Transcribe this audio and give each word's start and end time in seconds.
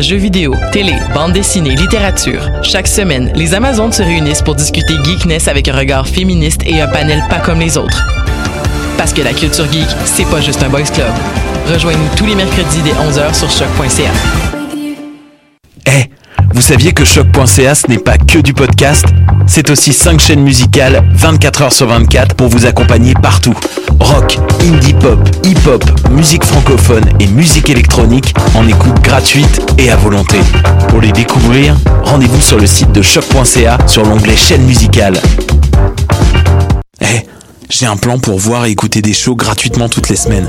Jeux 0.00 0.16
vidéo, 0.16 0.54
télé, 0.72 0.94
bande 1.14 1.32
dessinée, 1.32 1.74
littérature. 1.76 2.50
Chaque 2.62 2.88
semaine, 2.88 3.30
les 3.34 3.54
Amazones 3.54 3.92
se 3.92 4.02
réunissent 4.02 4.42
pour 4.42 4.54
discuter 4.54 4.94
geekness 5.04 5.46
avec 5.46 5.68
un 5.68 5.76
regard 5.76 6.08
féministe 6.08 6.62
et 6.66 6.80
un 6.80 6.88
panel 6.88 7.22
pas 7.30 7.38
comme 7.38 7.60
les 7.60 7.78
autres. 7.78 8.04
Parce 8.98 9.12
que 9.12 9.22
la 9.22 9.32
culture 9.32 9.70
geek, 9.70 9.86
c'est 10.04 10.28
pas 10.28 10.40
juste 10.40 10.62
un 10.62 10.68
boys 10.68 10.82
club. 10.82 11.12
Rejoignez-nous 11.72 12.16
tous 12.16 12.26
les 12.26 12.34
mercredis 12.34 12.82
dès 12.82 12.92
11h 12.92 13.34
sur 13.34 13.50
choc.ca. 13.50 14.10
Eh, 15.86 16.10
vous 16.52 16.62
saviez 16.62 16.92
que 16.92 17.04
choc.ca 17.04 17.74
ce 17.74 17.88
n'est 17.88 17.98
pas 17.98 18.18
que 18.18 18.38
du 18.38 18.52
podcast? 18.52 19.06
C'est 19.46 19.70
aussi 19.70 19.92
5 19.92 20.20
chaînes 20.20 20.42
musicales 20.42 21.04
24 21.12 21.62
heures 21.62 21.72
sur 21.72 21.86
24 21.86 22.34
pour 22.34 22.48
vous 22.48 22.66
accompagner 22.66 23.14
partout. 23.14 23.54
Rock, 24.00 24.38
indie 24.64 24.94
pop, 24.94 25.18
hip-hop, 25.44 25.84
musique 26.10 26.42
francophone 26.42 27.04
et 27.20 27.26
musique 27.26 27.68
électronique 27.68 28.34
en 28.54 28.66
écoute 28.66 28.98
gratuite 29.02 29.60
et 29.76 29.90
à 29.90 29.96
volonté. 29.96 30.38
Pour 30.88 31.00
les 31.00 31.12
découvrir, 31.12 31.76
rendez-vous 32.04 32.40
sur 32.40 32.58
le 32.58 32.66
site 32.66 32.90
de 32.92 33.02
choc.ca 33.02 33.78
sur 33.86 34.04
l'onglet 34.04 34.36
chaîne 34.36 34.62
musicale. 34.62 35.20
Eh, 37.00 37.26
j'ai 37.68 37.86
un 37.86 37.96
plan 37.96 38.18
pour 38.18 38.38
voir 38.38 38.64
et 38.64 38.70
écouter 38.70 39.02
des 39.02 39.12
shows 39.12 39.36
gratuitement 39.36 39.88
toutes 39.88 40.08
les 40.08 40.16
semaines. 40.16 40.48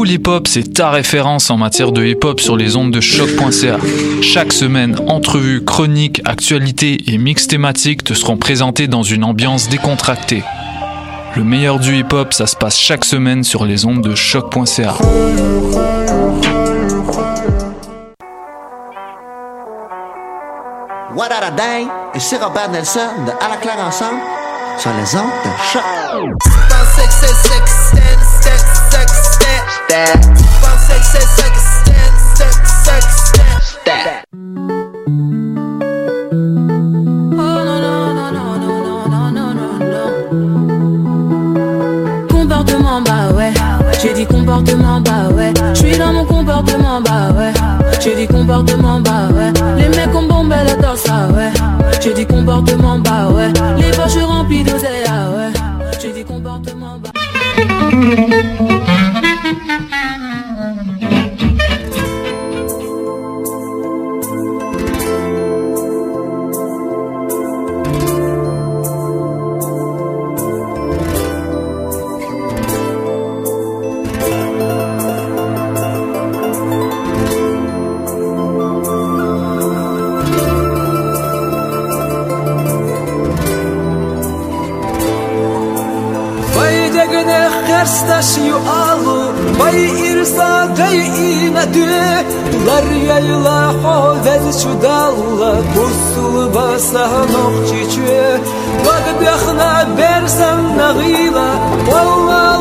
Pool 0.00 0.12
Hip 0.12 0.28
Hop, 0.28 0.48
c'est 0.48 0.72
ta 0.72 0.88
référence 0.88 1.50
en 1.50 1.58
matière 1.58 1.92
de 1.92 2.02
hip 2.02 2.20
hop 2.24 2.40
sur 2.40 2.56
les 2.56 2.74
ondes 2.74 2.90
de 2.90 3.02
choc.ca. 3.02 3.76
Chaque 4.22 4.54
semaine, 4.54 4.96
entrevues, 5.08 5.62
chroniques, 5.62 6.22
actualités 6.24 7.12
et 7.12 7.18
mix 7.18 7.46
thématiques 7.46 8.02
te 8.02 8.14
seront 8.14 8.38
présentés 8.38 8.88
dans 8.88 9.02
une 9.02 9.24
ambiance 9.24 9.68
décontractée. 9.68 10.42
Le 11.36 11.44
meilleur 11.44 11.78
du 11.78 11.98
hip 11.98 12.14
hop, 12.14 12.32
ça 12.32 12.46
se 12.46 12.56
passe 12.56 12.78
chaque 12.78 13.04
semaine 13.04 13.44
sur 13.44 13.66
les 13.66 13.84
ondes 13.84 14.00
de 14.00 14.14
choc.ca. 14.14 14.94
What 21.14 21.28
a 21.30 21.50
day? 21.50 21.86
Et 22.14 22.20
c'est 22.20 22.42
Robert 22.42 22.70
Nelson 22.70 23.00
de 23.26 23.32
À 23.32 23.50
la 23.50 23.56
claire 23.58 23.84
ensemble 23.86 24.20
sur 24.78 24.92
les 24.94 25.14
ondes 25.14 25.30
de 25.44 25.50
choc. 25.70 25.82
Comportement 42.30 43.00
bah 43.00 43.32
ouais, 43.34 43.52
j'ai 44.00 44.14
dit 44.14 44.26
comportement 44.26 45.00
bah 45.00 45.28
ouais, 45.34 45.52
je 45.74 45.80
suis 45.80 45.98
dans 45.98 46.12
mon 46.12 46.24
comportement 46.24 47.00
bah 47.00 47.32
ouais, 47.36 47.52
j'ai 48.00 48.14
dit 48.14 48.28
comportement 48.28 49.00
bah 49.00 49.28
ouais, 49.34 49.52
les 49.76 49.88
mecs 49.88 50.14
ont 50.14 50.22
bombé 50.22 50.54
le 50.68 50.80
torse 50.80 51.06
ah 51.08 51.26
ouais, 51.32 51.50
j'ai 52.00 52.14
dit 52.14 52.26
comportement 52.26 53.00
bah 53.00 53.28
ouais, 53.34 53.48
les 53.76 53.90
poches 53.90 54.22
remplies 54.22 54.62
d'oseille 54.62 55.02
ah 55.08 55.30
ouais, 55.36 55.52
j'ai 56.00 56.12
dit 56.12 56.24
comportement 56.24 56.96
bah 57.02 57.10
Vay 57.90 58.49
Бай 89.60 89.78
ирса 90.10 90.68
дей 90.76 91.02
инады 91.46 91.86
Лар 92.66 92.86
яйла 93.18 93.60
ховез 93.82 94.62
чудалла 94.62 95.52
Турсул 95.74 96.48
баса 96.54 97.06
нох 97.32 97.54
чичу 97.68 98.00
bersem 98.84 99.14
бяхна 99.20 99.72
берсам 99.98 100.76
нагила 100.76 101.48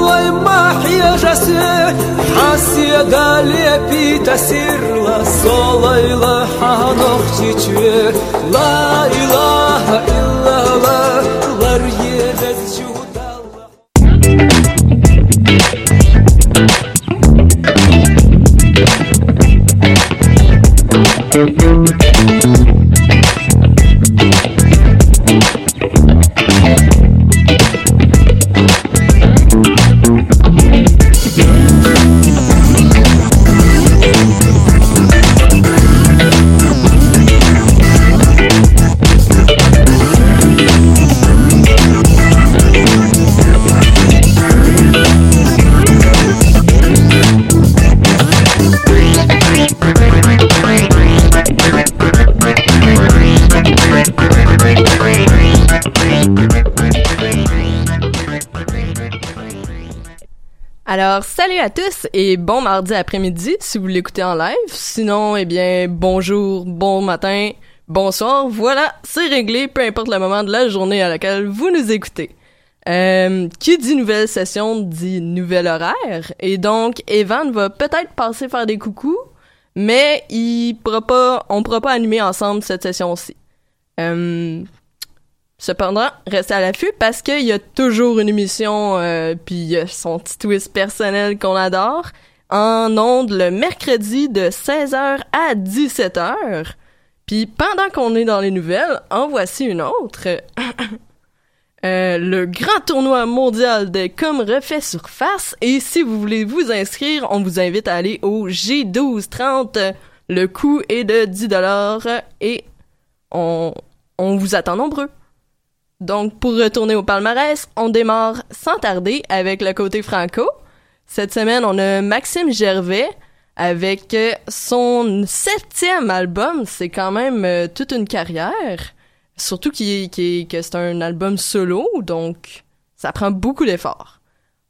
лай 0.08 0.32
махия 0.32 1.18
жасы 1.18 1.96
Хасия 2.36 3.04
дали 3.06 3.66
пита 3.90 4.38
сирла 4.38 5.24
Солайла 5.42 6.48
à 61.60 61.70
tous 61.70 62.08
et 62.14 62.38
bon 62.38 62.62
mardi 62.62 62.94
après-midi 62.94 63.58
si 63.60 63.78
vous 63.78 63.88
l'écoutez 63.88 64.24
en 64.24 64.34
live. 64.34 64.56
Sinon, 64.68 65.36
eh 65.36 65.44
bien, 65.44 65.88
bonjour, 65.90 66.64
bon 66.64 67.02
matin, 67.02 67.52
bonsoir. 67.90 68.48
Voilà, 68.48 68.96
c'est 69.04 69.28
réglé, 69.28 69.68
peu 69.68 69.82
importe 69.82 70.08
le 70.08 70.20
moment 70.20 70.44
de 70.46 70.52
la 70.52 70.70
journée 70.70 71.02
à 71.02 71.10
laquelle 71.10 71.48
vous 71.48 71.70
nous 71.70 71.92
écoutez. 71.92 72.34
Euh, 72.88 73.50
qui 73.60 73.78
dit 73.78 73.96
nouvelle 73.96 74.30
session 74.30 74.80
dit 74.80 75.20
nouvel 75.20 75.68
horaire. 75.68 76.32
Et 76.40 76.58
donc, 76.58 77.04
Evan 77.08 77.52
va 77.52 77.70
peut-être 77.70 78.14
passer 78.16 78.48
faire 78.48 78.66
des 78.66 78.78
coucous, 78.78 79.20
mais 79.76 80.24
il 80.30 80.76
pourra 80.82 81.02
pas, 81.02 81.46
on 81.50 81.62
pourra 81.62 81.82
pas 81.82 81.92
animer 81.92 82.22
ensemble 82.22 82.64
cette 82.64 82.84
session-ci. 82.84 83.36
Euh, 84.00 84.64
Cependant, 85.62 86.08
restez 86.26 86.54
à 86.54 86.62
l'affût 86.62 86.94
parce 86.98 87.22
qu'il 87.22 87.46
y 87.46 87.52
a 87.52 87.60
toujours 87.60 88.20
une 88.20 88.30
émission, 88.30 88.98
euh, 88.98 89.36
puis 89.36 89.76
son 89.88 90.18
petit 90.18 90.38
twist 90.38 90.72
personnel 90.72 91.38
qu'on 91.38 91.56
adore, 91.56 92.06
en 92.50 92.98
ondes 92.98 93.32
le 93.32 93.52
mercredi 93.52 94.30
de 94.30 94.50
16h 94.50 95.20
à 95.34 95.56
17h. 95.56 96.66
Puis 97.26 97.46
pendant 97.46 97.90
qu'on 97.94 98.16
est 98.16 98.24
dans 98.24 98.40
les 98.40 98.52
nouvelles, 98.52 99.02
en 99.12 99.28
voici 99.28 99.66
une 99.66 99.82
autre. 99.82 100.28
Euh, 101.86 102.18
le 102.18 102.46
grand 102.46 102.82
tournoi 102.86 103.26
mondial 103.26 103.90
des 103.90 104.10
comme 104.10 104.42
refait 104.42 104.82
surface. 104.82 105.56
Et 105.62 105.80
si 105.80 106.02
vous 106.02 106.20
voulez 106.20 106.44
vous 106.44 106.74
inscrire, 106.74 107.26
on 107.30 107.42
vous 107.42 107.58
invite 107.58 107.88
à 107.88 107.96
aller 107.96 108.20
au 108.22 108.50
G1230. 108.50 109.94
Le 110.28 110.48
coût 110.50 110.82
est 110.90 111.06
de 111.06 111.24
10 111.24 111.48
dollars 111.48 112.06
et 112.42 112.66
on 113.32 113.74
vous 114.18 114.56
attend 114.56 114.76
nombreux. 114.76 115.10
Donc, 116.00 116.40
pour 116.40 116.56
retourner 116.56 116.96
au 116.96 117.04
palmarès, 117.04 117.68
on 117.76 117.90
démarre 117.90 118.44
sans 118.52 118.78
tarder 118.78 119.22
avec 119.30 119.62
le 119.62 119.74
côté 119.74 120.02
franco. 120.02 120.50
Cette 121.06 121.34
semaine, 121.34 121.66
on 121.66 121.78
a 121.78 122.02
Maxime 122.02 122.52
Gervais 122.54 123.10
avec 123.58 124.14
euh, 124.14 124.32
son 124.48 125.24
septième 125.28 126.10
album. 126.10 126.64
C'est 126.66 126.88
quand 126.90 127.12
même 127.12 127.44
euh, 127.44 127.68
toute 127.68 127.92
une 127.92 128.08
carrière. 128.08 128.94
Surtout 129.36 129.72
qu'il 129.72 130.10
qu'il- 130.10 130.48
que 130.48 130.62
c'est 130.62 130.76
un 130.76 131.02
album 131.02 131.38
solo, 131.38 131.86
donc 132.02 132.64
ça 132.96 133.12
prend 133.12 133.32
beaucoup 133.32 133.66
d'efforts. 133.66 134.20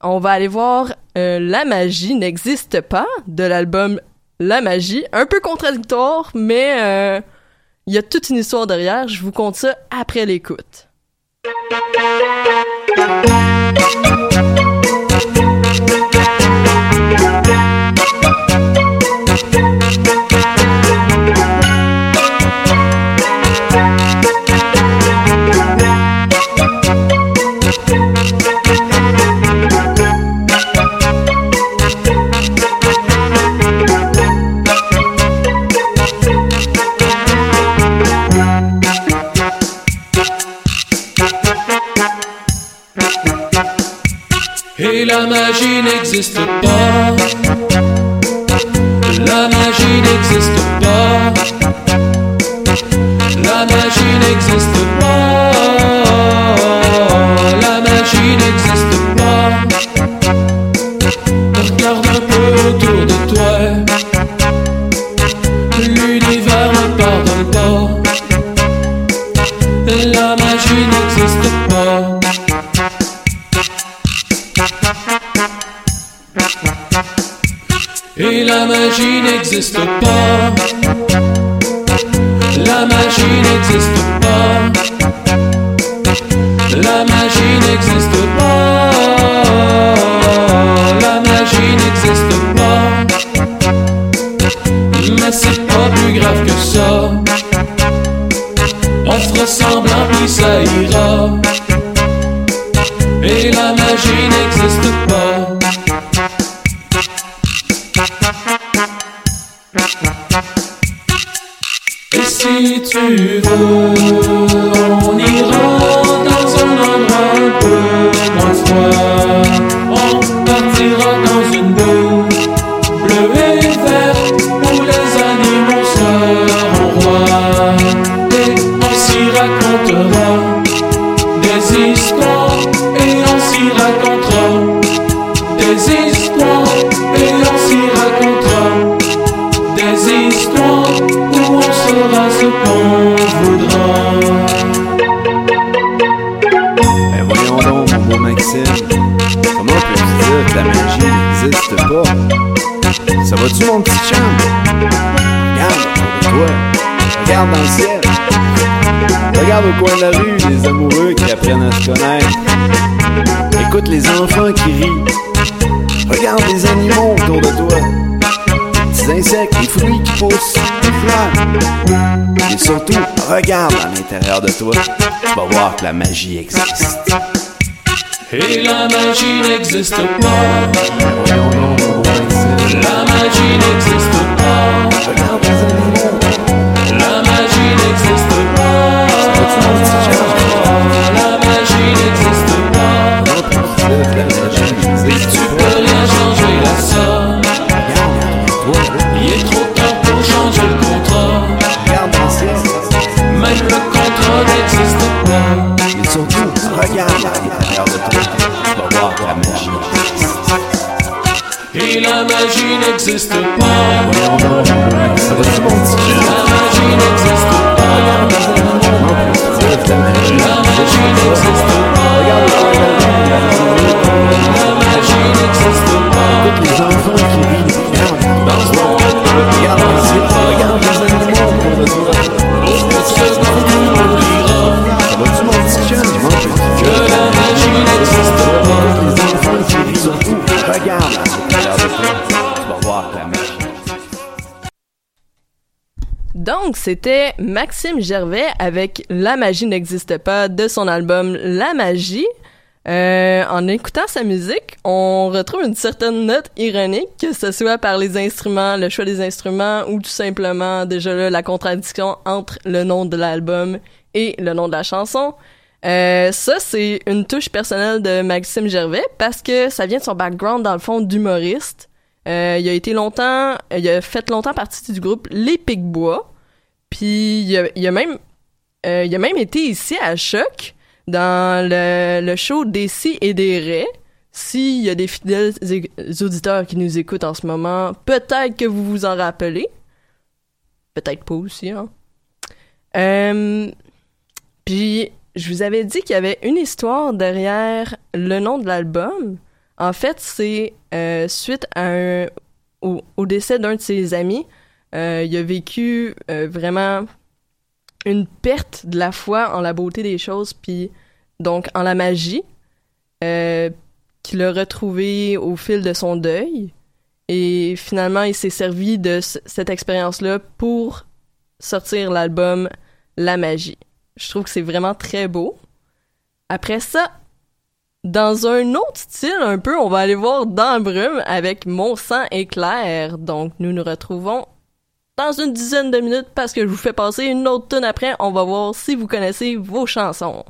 On 0.02 0.20
va 0.20 0.32
aller 0.32 0.48
voir 0.48 0.94
euh, 1.18 1.40
La 1.40 1.66
magie 1.66 2.16
n'existe 2.16 2.82
pas 2.82 3.06
de 3.28 3.44
l'album 3.44 4.00
La 4.40 4.62
magie. 4.62 5.06
Un 5.12 5.26
peu 5.28 5.40
contradictoire, 5.42 6.32
mais 6.34 7.22
il 7.86 7.94
y 7.94 7.98
a 7.98 8.02
toute 8.04 8.30
une 8.30 8.38
histoire 8.38 8.66
derrière. 8.66 9.08
Je 9.08 9.22
vous 9.22 9.32
conte 9.32 9.56
ça 9.58 9.76
après 9.92 10.26
l'écoute. 10.26 10.89
Thank 13.92 14.06
you. 14.06 14.29
Et 44.82 45.04
la 45.04 45.28
magie 45.28 45.82
n'existe 45.84 46.36
pas. 46.36 47.16
La 49.26 49.50
magie 49.50 50.02
n'existe 50.06 50.60
pas. 50.80 51.34
La 53.44 53.66
magie 53.66 54.20
n'existe 54.22 54.72
pas. 54.72 54.79
La 78.50 78.66
magie 78.66 79.22
n'existe 79.22 79.76
pas. 79.76 80.56
La 82.66 82.86
magie 82.94 83.38
n'existe 83.46 84.00
pas. 84.24 84.54
La 86.88 86.98
magie 87.12 87.56
n'existe 87.66 88.20
pas. 88.38 88.92
La 91.04 91.16
magie 91.30 91.74
n'existe 91.82 92.36
pas. 92.58 92.82
Mais 95.22 95.32
c'est 95.32 95.62
pas 95.68 95.88
plus 95.96 96.14
grave 96.20 96.42
que 96.46 96.58
ça. 96.74 96.90
On 99.06 99.20
fera 99.20 99.46
semblant 99.46 100.06
puis 100.12 100.28
ça 100.28 100.64
ira. 100.64 101.49
De 174.42 174.52
toi. 174.52 174.74
Tu 174.74 175.54
voir 175.54 175.76
que 175.76 175.84
la 175.84 175.94
magie 175.94 176.38
existe. 176.38 177.12
Et 178.32 178.64
la 178.64 178.88
magie 178.88 179.42
n'existe 179.42 179.96
pas. 179.96 180.02
La 182.72 183.06
magie 183.06 183.58
n'existe 183.58 184.20
pas. 184.38 184.90
La 186.92 187.22
magie 187.24 187.72
n'existe 187.76 188.30
pas. 188.30 188.49
C'était 246.90 247.34
Maxime 247.38 248.02
Gervais 248.02 248.48
avec 248.58 249.06
La 249.12 249.38
magie 249.38 249.68
n'existe 249.68 250.18
pas 250.18 250.48
de 250.48 250.68
son 250.68 250.88
album 250.88 251.38
La 251.40 251.76
magie. 251.76 252.26
Euh, 252.88 253.44
en 253.48 253.68
écoutant 253.68 254.08
sa 254.08 254.24
musique, 254.24 254.76
on 254.84 255.30
retrouve 255.32 255.62
une 255.66 255.76
certaine 255.76 256.26
note 256.26 256.50
ironique, 256.58 257.10
que 257.22 257.32
ce 257.32 257.52
soit 257.52 257.78
par 257.78 258.00
les 258.00 258.18
instruments, 258.18 258.76
le 258.76 258.90
choix 258.90 259.06
des 259.06 259.22
instruments, 259.22 259.84
ou 259.88 260.02
tout 260.02 260.10
simplement 260.10 260.88
déjà 260.88 261.14
là 261.14 261.30
la 261.30 261.44
contradiction 261.44 262.18
entre 262.26 262.58
le 262.66 262.84
nom 262.84 263.06
de 263.06 263.16
l'album 263.16 263.78
et 264.16 264.36
le 264.40 264.54
nom 264.54 264.68
de 264.68 264.72
la 264.72 264.82
chanson. 264.82 265.36
Euh, 265.86 266.32
ça, 266.32 266.56
c'est 266.58 267.02
une 267.06 267.24
touche 267.24 267.50
personnelle 267.50 268.02
de 268.02 268.24
Maxime 268.24 268.68
Gervais 268.68 269.06
parce 269.20 269.44
que 269.44 269.70
ça 269.70 269.86
vient 269.86 270.00
de 270.00 270.04
son 270.04 270.16
background 270.16 270.64
dans 270.64 270.74
le 270.74 270.80
fond 270.80 271.02
d'humoriste. 271.02 271.88
Euh, 272.28 272.58
il 272.60 272.68
a 272.68 272.74
été 272.74 272.94
longtemps, 272.94 273.54
il 273.78 273.88
a 273.88 274.02
fait 274.02 274.28
longtemps 274.32 274.56
partie 274.56 274.92
du 274.92 275.00
groupe 275.00 275.28
Les 275.30 275.60
Picbois. 275.60 276.34
Puis 276.90 277.42
il 277.42 277.58
a, 277.58 277.90
a 277.90 277.92
même, 277.92 278.18
euh, 278.86 279.10
a 279.12 279.18
même 279.18 279.38
été 279.38 279.60
ici 279.60 279.98
à 280.02 280.16
Choc 280.16 280.76
dans 281.08 281.68
le, 281.68 282.22
le 282.26 282.36
show 282.36 282.66
des 282.66 282.88
si 282.88 283.18
et 283.22 283.34
des 283.34 283.60
raies. 283.60 283.88
S'il 284.32 284.84
y 284.84 284.90
a 284.90 284.96
des 284.96 285.08
fidèles 285.08 285.54
auditeurs 286.22 286.66
qui 286.66 286.78
nous 286.78 286.98
écoutent 286.98 287.24
en 287.24 287.34
ce 287.34 287.48
moment, 287.48 287.94
peut-être 288.06 288.56
que 288.56 288.66
vous 288.66 288.86
vous 288.86 289.06
en 289.06 289.16
rappelez. 289.16 289.68
Peut-être 290.94 291.24
pas 291.24 291.36
aussi, 291.36 291.72
hein. 291.72 291.90
Euh, 292.98 293.70
puis, 294.66 295.12
je 295.36 295.50
vous 295.52 295.62
avais 295.62 295.84
dit 295.84 296.02
qu'il 296.02 296.12
y 296.12 296.16
avait 296.16 296.40
une 296.44 296.58
histoire 296.58 297.14
derrière 297.14 297.96
le 298.14 298.40
nom 298.40 298.58
de 298.58 298.68
l'album. 298.68 299.38
En 299.78 299.94
fait, 299.94 300.20
c'est 300.20 300.74
euh, 300.94 301.28
suite 301.28 301.68
au, 302.82 303.02
au 303.18 303.26
décès 303.26 303.60
d'un 303.60 303.76
de 303.76 303.82
ses 303.82 304.14
amis. 304.14 304.46
Euh, 304.96 305.24
il 305.26 305.36
a 305.38 305.44
vécu 305.44 306.16
euh, 306.32 306.48
vraiment 306.48 307.06
une 308.06 308.26
perte 308.26 308.86
de 308.86 308.98
la 308.98 309.12
foi 309.12 309.56
en 309.56 309.62
la 309.62 309.74
beauté 309.74 310.04
des 310.04 310.18
choses, 310.18 310.54
puis 310.54 310.92
donc 311.40 311.68
en 311.76 311.84
la 311.84 311.96
magie, 311.96 312.44
euh, 313.24 313.70
qu'il 314.24 314.42
a 314.42 314.52
retrouvé 314.52 315.38
au 315.38 315.56
fil 315.56 315.82
de 315.82 315.94
son 315.94 316.16
deuil. 316.16 316.74
Et 317.28 317.76
finalement, 317.78 318.24
il 318.24 318.34
s'est 318.34 318.50
servi 318.50 318.98
de 318.98 319.20
cette 319.22 319.70
expérience-là 319.70 320.40
pour 320.40 321.06
sortir 321.60 322.10
l'album 322.10 322.70
La 323.18 323.38
Magie. 323.38 323.78
Je 324.18 324.30
trouve 324.30 324.46
que 324.46 324.50
c'est 324.50 324.62
vraiment 324.62 324.96
très 324.96 325.28
beau. 325.28 325.56
Après 326.50 326.80
ça, 326.80 327.12
dans 328.04 328.48
un 328.48 328.74
autre 328.74 328.96
style 328.96 329.38
un 329.42 329.60
peu, 329.60 329.78
on 329.78 329.90
va 329.90 330.00
aller 330.00 330.16
voir 330.16 330.48
Dans 330.48 330.80
brume 330.82 331.22
avec 331.26 331.66
Mon 331.66 331.96
sang 331.96 332.26
est 332.32 332.48
clair. 332.48 333.18
Donc, 333.20 333.54
nous 333.60 333.74
nous 333.74 333.84
retrouvons 333.84 334.48
dans 335.20 335.34
une 335.34 335.52
dizaine 335.52 335.92
de 335.92 336.00
minutes 336.00 336.30
parce 336.34 336.54
que 336.54 336.62
je 336.62 336.68
vous 336.68 336.78
fais 336.78 336.94
passer 336.94 337.26
une 337.26 337.46
autre 337.46 337.68
tune 337.68 337.84
après. 337.84 338.16
On 338.20 338.32
va 338.32 338.44
voir 338.44 338.74
si 338.74 338.96
vous 338.96 339.06
connaissez 339.06 339.58
vos 339.58 339.86
chansons. 339.86 340.46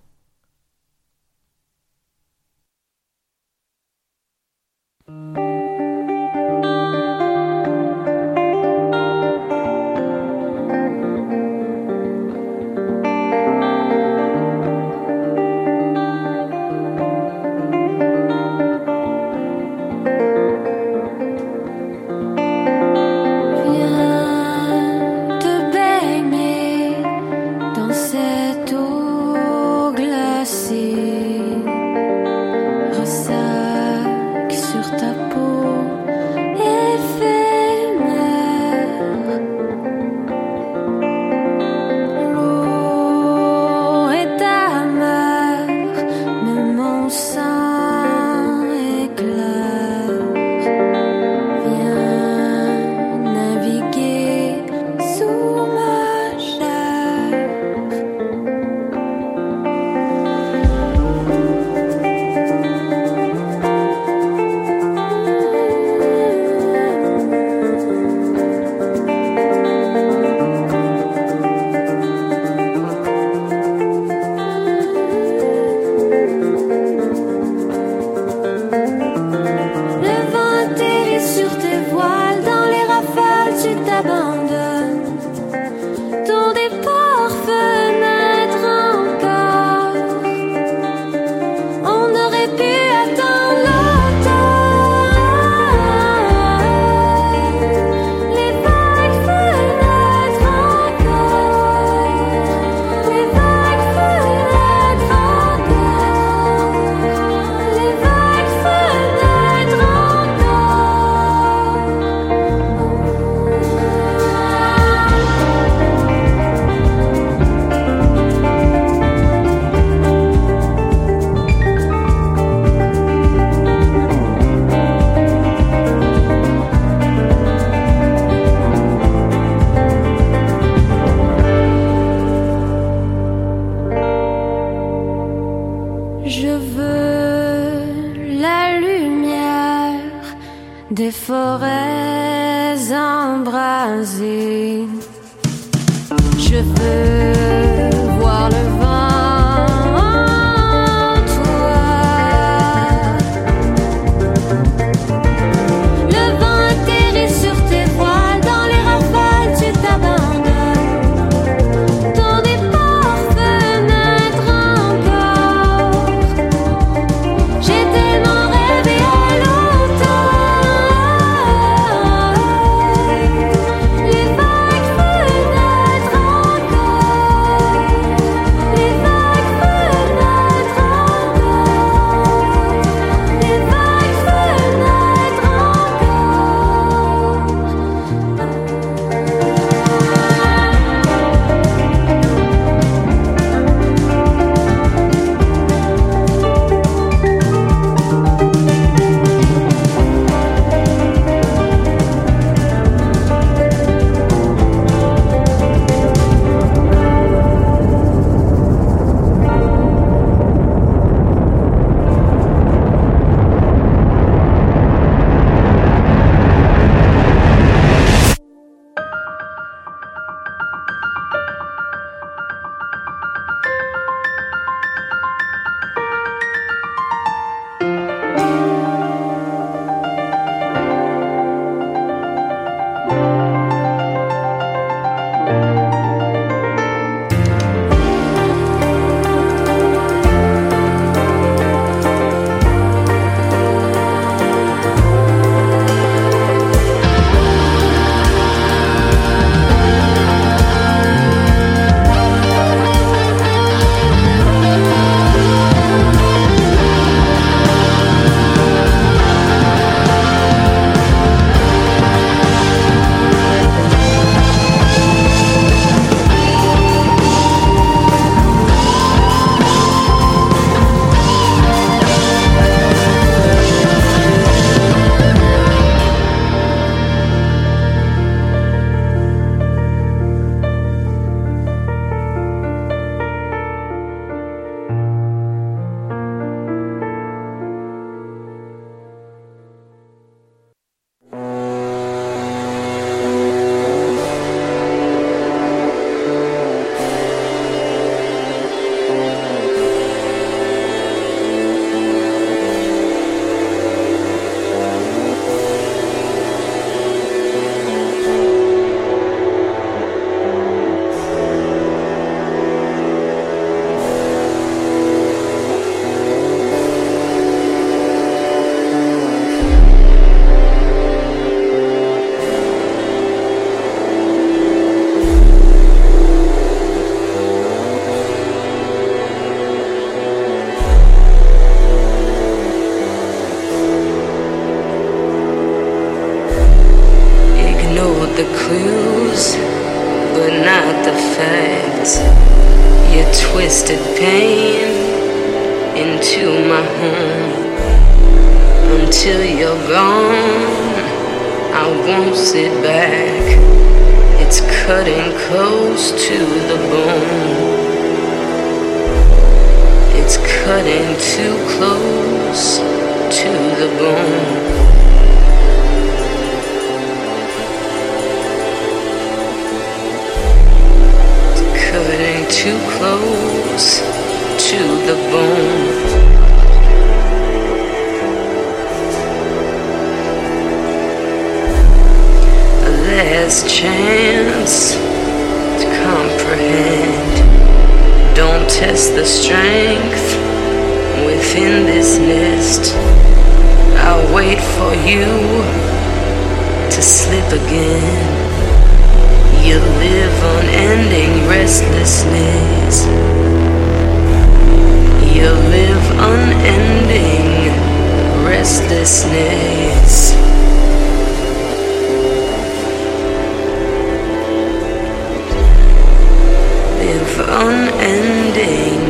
Unending 417.99 419.01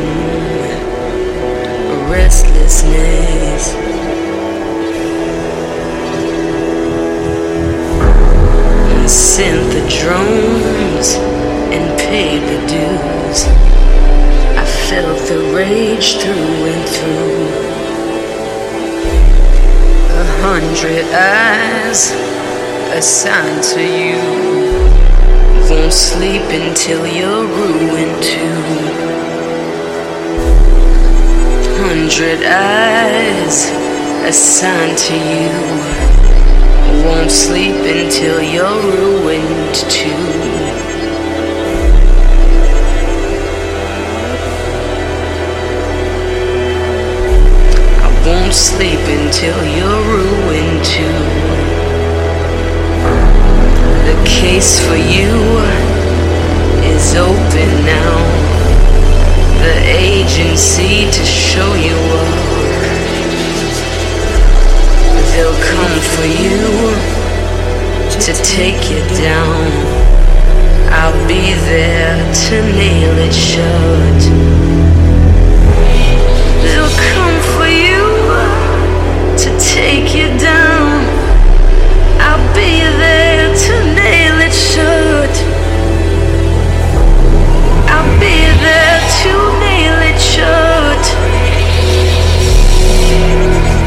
restlessness. 2.10 3.90
sent 9.10 9.72
the 9.72 9.80
drones 9.88 11.14
and 11.74 11.98
paid 11.98 12.40
the 12.42 12.60
dues. 12.68 13.44
I 14.56 14.64
felt 14.88 15.18
the 15.28 15.52
rage 15.52 16.18
through 16.18 16.66
and 16.72 16.88
through. 16.94 17.70
A 20.20 20.26
hundred 20.42 21.06
eyes 21.12 22.12
assigned 22.94 23.64
to 23.64 23.82
you 23.82 24.59
won't 25.90 25.98
sleep 25.98 26.42
until 26.42 27.04
you're 27.04 27.46
ruined 27.46 28.22
too. 28.22 28.62
Hundred 31.82 32.46
eyes 32.46 33.66
assigned 34.24 34.96
to 34.96 35.14
you 35.14 35.50
won't 37.04 37.28
sleep 37.28 37.74
until 37.74 38.40
you're 38.40 38.80
ruined 38.82 39.74
too. 39.90 40.14
I 47.98 48.08
won't 48.28 48.54
sleep 48.54 49.00
until 49.18 49.58
you're 49.74 50.02
ruined 50.06 50.84
too. 50.84 51.59
The 54.10 54.24
case 54.24 54.80
for 54.88 54.96
you 54.96 55.30
is 56.82 57.14
open 57.14 57.70
now. 57.86 58.16
The 59.62 59.76
agency 59.86 61.08
to 61.12 61.24
show 61.24 61.74
you 61.74 61.94
up. 61.94 62.40
They'll 65.30 65.60
come 65.62 65.96
for 66.14 66.26
you 66.26 66.58
to 68.24 68.32
take 68.42 68.82
you 68.90 69.00
down. 69.22 69.70
I'll 70.90 71.28
be 71.28 71.54
there 71.70 72.18
to 72.48 72.54
nail 72.80 73.16
it 73.16 73.32
shut. 73.32 74.22
They'll 76.64 76.96
come 77.14 77.36
for 77.54 77.68
you 77.86 78.02
to 79.38 79.50
take 79.64 80.16
you 80.16 80.36
down. 80.36 80.98
I'll 82.18 82.54
be 82.56 82.80
there 82.98 83.29
shut. 84.60 85.34
I'll 87.88 88.12
be 88.20 88.36
there 88.64 89.00
to 89.20 89.32
nail 89.64 89.98
it 90.10 90.20
shut. 90.20 91.04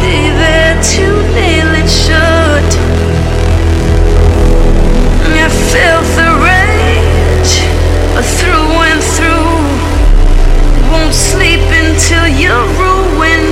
Be 0.01 0.17
there 0.41 0.75
to 0.93 1.05
nail 1.38 1.69
it 1.81 1.89
shut. 2.03 2.69
I 5.45 5.49
felt 5.71 6.05
the 6.19 6.29
rage 6.49 7.55
through 8.38 8.73
and 8.89 9.01
through. 9.15 9.53
Won't 10.91 11.13
sleep 11.13 11.65
until 11.81 12.27
you're 12.41 12.67
ruined 12.81 13.42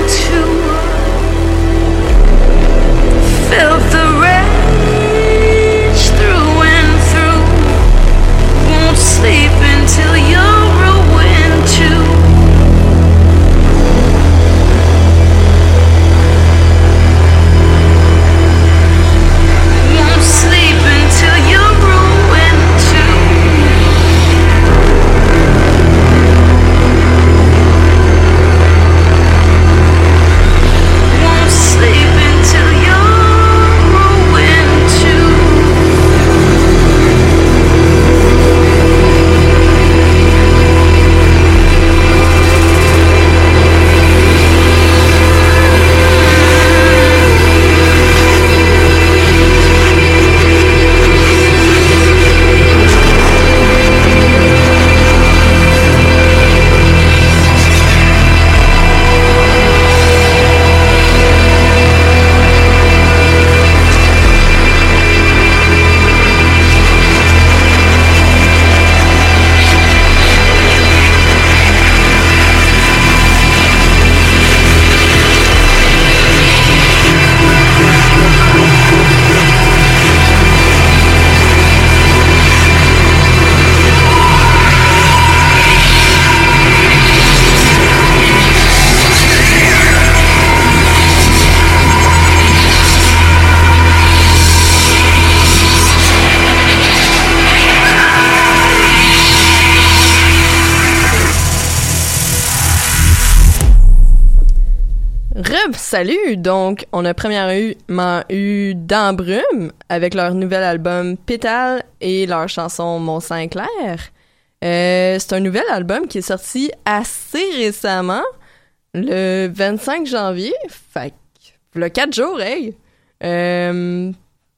Donc, 106.37 106.85
on 106.91 107.05
a 107.05 107.13
premièrement 107.13 108.21
eu 108.29 108.75
Dans 108.75 109.15
Brume 109.15 109.71
avec 109.89 110.13
leur 110.13 110.33
nouvel 110.33 110.63
album 110.63 111.17
Pétale 111.17 111.83
et 111.99 112.25
leur 112.25 112.49
chanson 112.49 112.99
Mont 112.99 113.19
Saint-Clair. 113.19 113.99
Euh, 114.63 115.17
c'est 115.19 115.33
un 115.33 115.39
nouvel 115.39 115.63
album 115.71 116.07
qui 116.07 116.19
est 116.19 116.21
sorti 116.21 116.71
assez 116.85 117.43
récemment, 117.57 118.23
le 118.93 119.47
25 119.47 120.05
janvier. 120.05 120.53
Fait 120.69 121.13
le 121.73 121.89
4 121.89 122.13
jours, 122.13 122.41
hey! 122.41 122.75
Euh, 123.23 124.11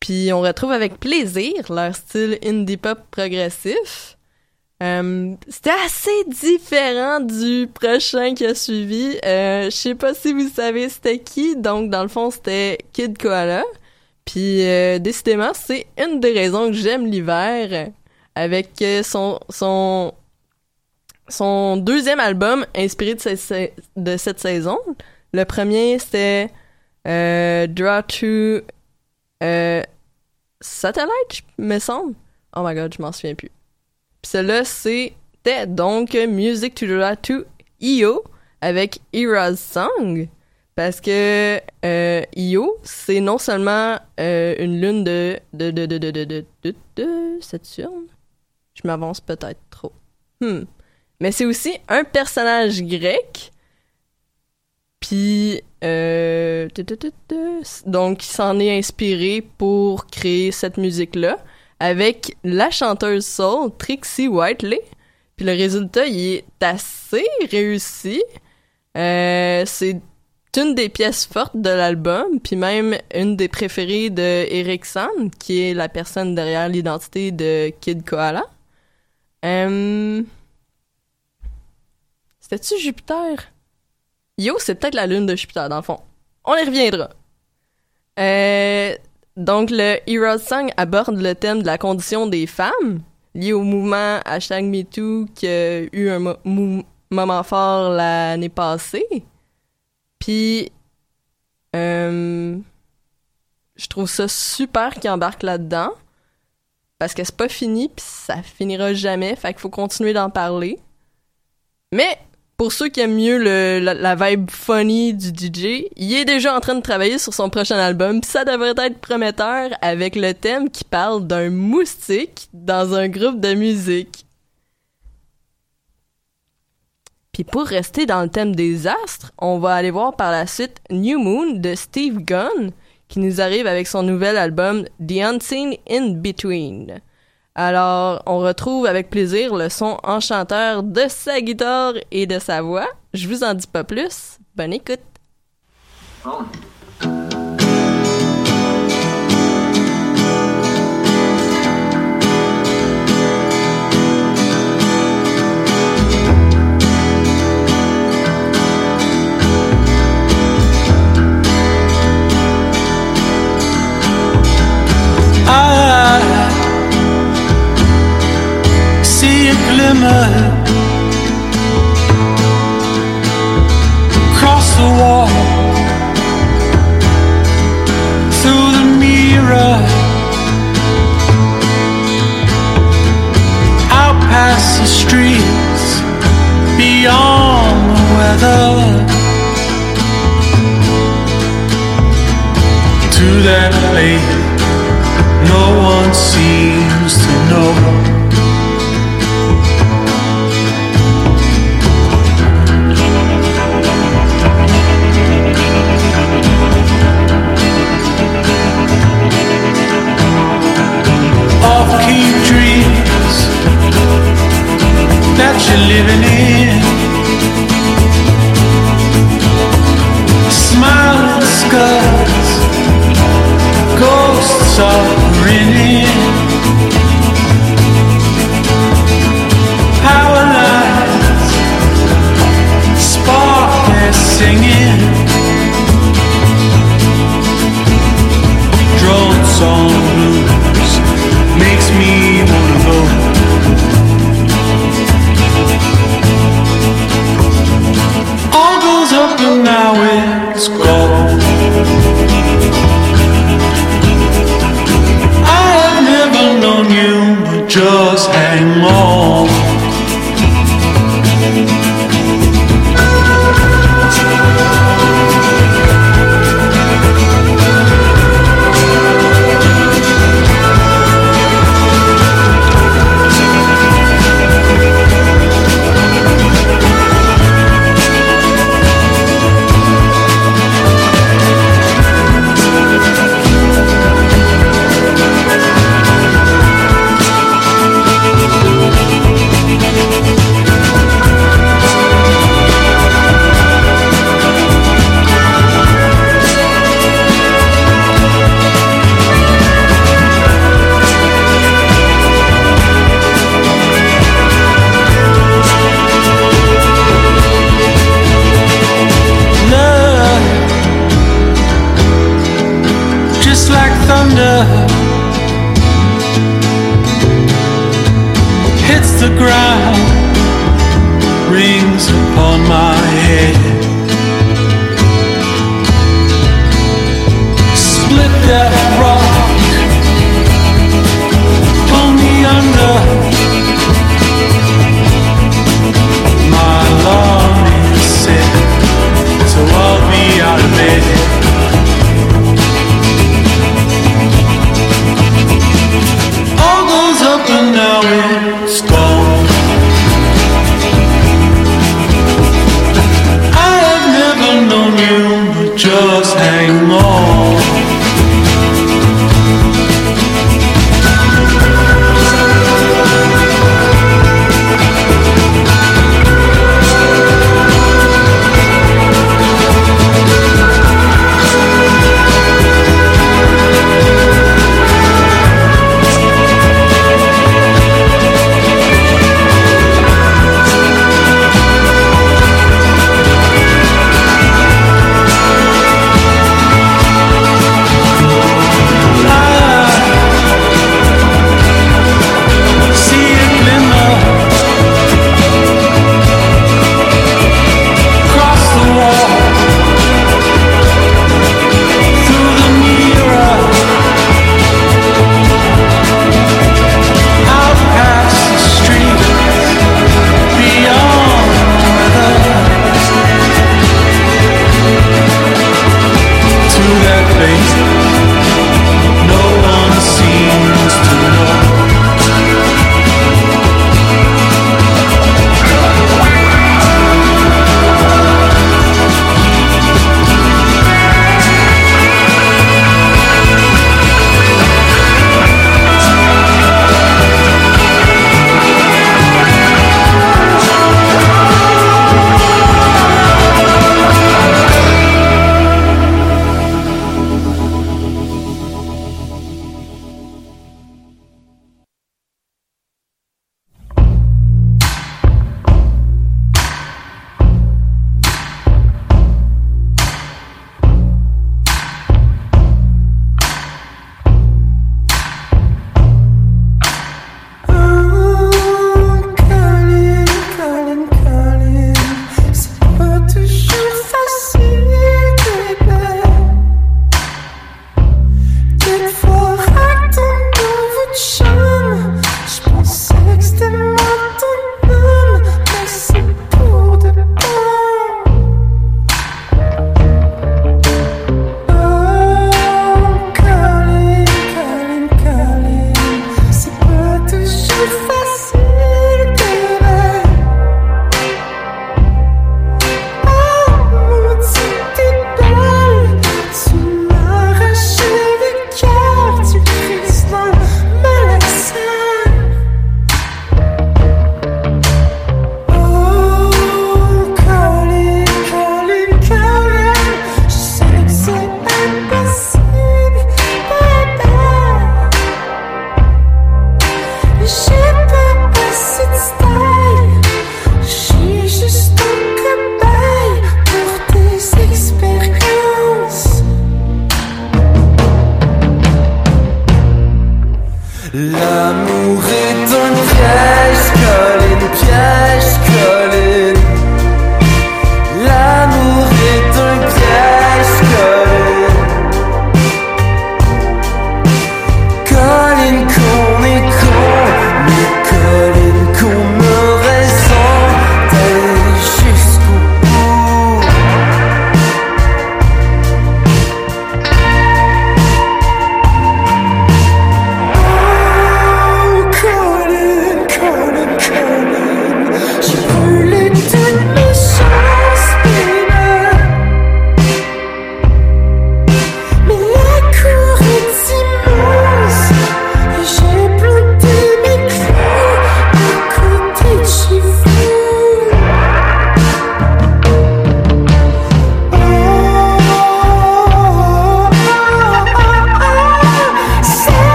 puis 0.00 0.32
on 0.32 0.40
retrouve 0.40 0.72
avec 0.72 0.98
plaisir 1.00 1.54
leur 1.70 1.94
style 1.94 2.38
indie 2.44 2.76
pop 2.76 2.98
progressif. 3.10 4.17
Euh, 4.82 5.34
C'était 5.48 5.70
assez 5.84 6.24
différent 6.28 7.20
du 7.20 7.68
prochain 7.72 8.34
qui 8.34 8.44
a 8.46 8.54
suivi. 8.54 9.18
Euh, 9.24 9.64
Je 9.64 9.70
sais 9.70 9.94
pas 9.94 10.14
si 10.14 10.32
vous 10.32 10.48
savez 10.48 10.88
c'était 10.88 11.18
qui. 11.18 11.56
Donc 11.56 11.90
dans 11.90 12.02
le 12.02 12.08
fond 12.08 12.30
c'était 12.30 12.78
Kid 12.92 13.18
Koala. 13.18 13.64
Puis 14.24 14.64
euh, 14.64 14.98
décidément 14.98 15.52
c'est 15.54 15.86
une 15.98 16.20
des 16.20 16.32
raisons 16.32 16.68
que 16.68 16.74
j'aime 16.74 17.06
l'hiver 17.06 17.90
avec 18.34 18.84
son 19.02 19.40
son 19.50 20.14
son 21.28 21.76
deuxième 21.76 22.20
album 22.20 22.64
inspiré 22.74 23.14
de 23.14 23.20
cette, 23.20 23.74
de 23.96 24.16
cette 24.16 24.38
saison. 24.40 24.78
Le 25.32 25.44
premier 25.44 25.98
c'était 25.98 26.50
Draw 27.04 28.02
to 28.02 28.64
Satellite, 30.60 31.42
me 31.58 31.78
semble. 31.78 32.14
Oh 32.56 32.62
my 32.64 32.74
god, 32.74 32.94
je 32.96 33.02
m'en 33.02 33.12
souviens 33.12 33.34
plus. 33.34 33.50
Puis 34.22 34.30
celui-là, 34.30 34.64
c'était 34.64 35.66
donc 35.66 36.14
Music 36.14 36.74
to 36.74 36.86
Draw 36.86 37.16
to 37.22 37.44
EO 37.80 38.24
avec 38.60 39.00
Era's 39.12 39.60
Song. 39.60 40.28
Parce 40.74 41.00
que 41.00 41.60
euh, 41.84 42.22
Io, 42.36 42.76
c'est 42.84 43.18
non 43.18 43.38
seulement 43.38 43.98
euh, 44.20 44.54
une 44.60 44.80
lune 44.80 45.02
de 45.02 45.40
de 45.52 45.72
de 45.72 45.86
de 45.86 45.98
de 45.98 46.24
de 46.24 46.44
de, 46.94 47.38
Saturne. 47.40 48.06
Je 48.74 48.82
m'avance 48.84 49.20
peut-être 49.20 49.58
trop. 49.70 49.92
Hmm. 50.40 50.62
Mais 51.20 51.32
c'est 51.32 51.46
aussi 51.46 51.78
un 51.88 52.04
personnage 52.04 52.80
grec. 52.84 53.50
Puis 55.00 55.62
euh, 55.82 56.68
donc 57.86 58.24
il 58.24 58.28
s'en 58.28 58.60
est 58.60 58.78
inspiré 58.78 59.44
pour 59.58 60.06
créer 60.06 60.52
cette 60.52 60.76
musique-là 60.76 61.38
avec 61.80 62.36
la 62.44 62.70
chanteuse 62.70 63.26
soul 63.26 63.70
Trixie 63.78 64.28
Whiteley. 64.28 64.80
Puis 65.36 65.46
le 65.46 65.52
résultat, 65.52 66.06
il 66.06 66.34
est 66.34 66.62
assez 66.62 67.26
réussi. 67.50 68.22
Euh, 68.96 69.62
c'est 69.66 70.00
une 70.56 70.74
des 70.74 70.88
pièces 70.88 71.26
fortes 71.26 71.56
de 71.56 71.70
l'album, 71.70 72.40
puis 72.40 72.56
même 72.56 72.96
une 73.14 73.36
des 73.36 73.48
préférées 73.48 74.10
de 74.10 74.46
Eric 74.50 74.84
San, 74.84 75.30
qui 75.38 75.62
est 75.62 75.74
la 75.74 75.88
personne 75.88 76.34
derrière 76.34 76.68
l'identité 76.68 77.30
de 77.30 77.72
Kid 77.80 78.04
Koala. 78.04 78.44
Euh... 79.44 80.22
C'était-tu 82.40 82.80
Jupiter? 82.80 83.52
Yo, 84.38 84.56
c'est 84.58 84.74
peut-être 84.74 84.94
la 84.94 85.06
lune 85.06 85.26
de 85.26 85.36
Jupiter, 85.36 85.68
dans 85.68 85.76
le 85.76 85.82
fond. 85.82 86.00
On 86.44 86.56
y 86.56 86.64
reviendra. 86.64 87.10
Euh, 88.18 88.96
donc, 89.38 89.70
le 89.70 89.98
Heroes 90.06 90.38
Song 90.38 90.70
aborde 90.76 91.18
le 91.20 91.34
thème 91.34 91.62
de 91.62 91.66
la 91.66 91.78
condition 91.78 92.26
des 92.26 92.46
femmes, 92.46 93.00
lié 93.34 93.52
au 93.52 93.62
mouvement 93.62 94.18
hashtag 94.24 94.64
MeToo 94.64 95.26
qui 95.34 95.46
a 95.46 95.82
eu 95.92 96.10
un 96.10 96.18
mo- 96.44 96.84
moment 97.10 97.42
fort 97.44 97.90
l'année 97.90 98.48
passée. 98.48 99.06
Puis, 100.18 100.70
euh, 101.76 102.58
je 103.76 103.86
trouve 103.86 104.10
ça 104.10 104.26
super 104.26 104.94
qu'il 104.94 105.08
embarque 105.10 105.44
là-dedans. 105.44 105.90
Parce 106.98 107.14
que 107.14 107.22
c'est 107.22 107.36
pas 107.36 107.48
fini, 107.48 107.88
puis 107.88 108.04
ça 108.04 108.42
finira 108.42 108.92
jamais, 108.92 109.36
fait 109.36 109.52
qu'il 109.52 109.60
faut 109.60 109.70
continuer 109.70 110.12
d'en 110.12 110.30
parler. 110.30 110.80
Mais, 111.92 112.18
pour 112.58 112.72
ceux 112.72 112.88
qui 112.88 112.98
aiment 112.98 113.14
mieux 113.14 113.38
le, 113.38 113.78
la, 113.78 114.14
vibe 114.16 114.50
funny 114.50 115.14
du 115.14 115.28
DJ, 115.28 115.86
il 115.94 116.12
est 116.12 116.24
déjà 116.24 116.56
en 116.56 116.58
train 116.58 116.74
de 116.74 116.80
travailler 116.80 117.16
sur 117.18 117.32
son 117.32 117.50
prochain 117.50 117.78
album, 117.78 118.20
ça 118.24 118.44
devrait 118.44 118.74
être 118.76 118.98
prometteur 118.98 119.70
avec 119.80 120.16
le 120.16 120.34
thème 120.34 120.68
qui 120.68 120.82
parle 120.82 121.24
d'un 121.24 121.50
moustique 121.50 122.48
dans 122.52 122.94
un 122.94 123.08
groupe 123.08 123.40
de 123.40 123.54
musique. 123.54 124.26
Puis 127.32 127.44
pour 127.44 127.64
rester 127.64 128.06
dans 128.06 128.22
le 128.22 128.28
thème 128.28 128.56
des 128.56 128.88
astres, 128.88 129.30
on 129.38 129.60
va 129.60 129.74
aller 129.74 129.92
voir 129.92 130.16
par 130.16 130.32
la 130.32 130.48
suite 130.48 130.80
New 130.90 131.20
Moon 131.20 131.52
de 131.60 131.76
Steve 131.76 132.18
Gunn, 132.24 132.72
qui 133.06 133.20
nous 133.20 133.40
arrive 133.40 133.68
avec 133.68 133.86
son 133.86 134.02
nouvel 134.02 134.36
album 134.36 134.84
The 134.98 135.20
Unseen 135.22 135.76
in 135.88 136.14
Between. 136.14 137.00
Alors, 137.60 138.22
on 138.26 138.38
retrouve 138.38 138.86
avec 138.86 139.10
plaisir 139.10 139.56
le 139.56 139.68
son 139.68 139.98
enchanteur 140.04 140.84
de 140.84 141.02
sa 141.08 141.40
guitare 141.40 141.94
et 142.12 142.24
de 142.24 142.38
sa 142.38 142.62
voix. 142.62 142.86
Je 143.14 143.26
vous 143.26 143.42
en 143.42 143.52
dis 143.52 143.66
pas 143.66 143.82
plus. 143.82 144.38
Bonne 144.54 144.74
écoute. 144.74 145.00
Glimmer. 169.68 170.24
Across 174.32 174.66
the 174.80 174.88
wall 175.00 175.28
through 178.40 178.68
the 178.78 178.86
mirror. 179.04 179.76
Out 184.00 184.18
past 184.30 184.80
the 184.80 184.86
streets 184.86 185.84
beyond 186.76 187.78
the 187.92 188.02
weather. 188.16 188.68
To 193.16 193.28
that 193.48 193.72
place 193.90 194.38
no 195.48 195.64
one 195.82 196.14
seems 196.14 197.14
to 197.24 197.32
know. 197.50 198.07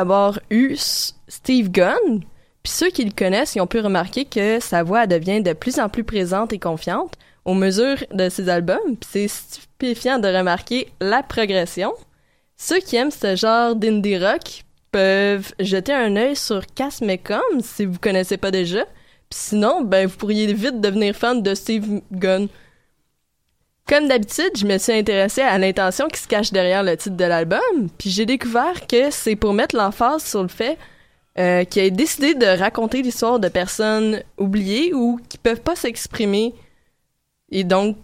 D'abord 0.00 0.40
eu 0.48 0.76
Steve 1.28 1.70
Gunn. 1.70 2.24
Puis 2.62 2.72
ceux 2.72 2.88
qui 2.88 3.04
le 3.04 3.10
connaissent, 3.10 3.54
ils 3.54 3.60
ont 3.60 3.66
pu 3.66 3.80
remarquer 3.80 4.24
que 4.24 4.58
sa 4.58 4.82
voix 4.82 5.06
devient 5.06 5.42
de 5.42 5.52
plus 5.52 5.78
en 5.78 5.90
plus 5.90 6.04
présente 6.04 6.54
et 6.54 6.58
confiante 6.58 7.12
aux 7.44 7.52
mesures 7.52 8.02
de 8.10 8.30
ses 8.30 8.48
albums. 8.48 8.96
Puis 8.98 9.10
c'est 9.10 9.28
stupéfiant 9.28 10.18
de 10.18 10.28
remarquer 10.28 10.88
la 11.02 11.22
progression. 11.22 11.92
Ceux 12.56 12.80
qui 12.80 12.96
aiment 12.96 13.10
ce 13.10 13.36
genre 13.36 13.76
d'indie 13.76 14.16
rock 14.16 14.64
peuvent 14.90 15.52
jeter 15.60 15.92
un 15.92 16.16
œil 16.16 16.34
sur 16.34 16.64
Cass 16.74 17.02
McCom 17.02 17.60
si 17.60 17.84
vous 17.84 17.98
connaissez 17.98 18.38
pas 18.38 18.50
déjà. 18.50 18.84
Puis 19.28 19.38
sinon, 19.50 19.82
ben 19.82 20.06
vous 20.06 20.16
pourriez 20.16 20.50
vite 20.54 20.80
devenir 20.80 21.14
fan 21.14 21.42
de 21.42 21.54
Steve 21.54 22.00
Gunn. 22.10 22.48
Comme 23.90 24.06
d'habitude, 24.06 24.52
je 24.56 24.66
me 24.66 24.78
suis 24.78 24.92
intéressée 24.92 25.40
à 25.40 25.58
l'intention 25.58 26.06
qui 26.06 26.20
se 26.20 26.28
cache 26.28 26.52
derrière 26.52 26.84
le 26.84 26.96
titre 26.96 27.16
de 27.16 27.24
l'album, 27.24 27.88
puis 27.98 28.08
j'ai 28.08 28.24
découvert 28.24 28.86
que 28.86 29.10
c'est 29.10 29.34
pour 29.34 29.52
mettre 29.52 29.74
l'emphase 29.74 30.22
sur 30.22 30.42
le 30.42 30.48
fait 30.48 30.78
euh, 31.40 31.64
qu'il 31.64 31.82
a 31.82 31.90
décidé 31.90 32.34
de 32.34 32.46
raconter 32.46 33.02
l'histoire 33.02 33.40
de 33.40 33.48
personnes 33.48 34.22
oubliées 34.38 34.94
ou 34.94 35.18
qui 35.28 35.38
peuvent 35.38 35.60
pas 35.60 35.74
s'exprimer. 35.74 36.54
Et 37.50 37.64
donc, 37.64 37.96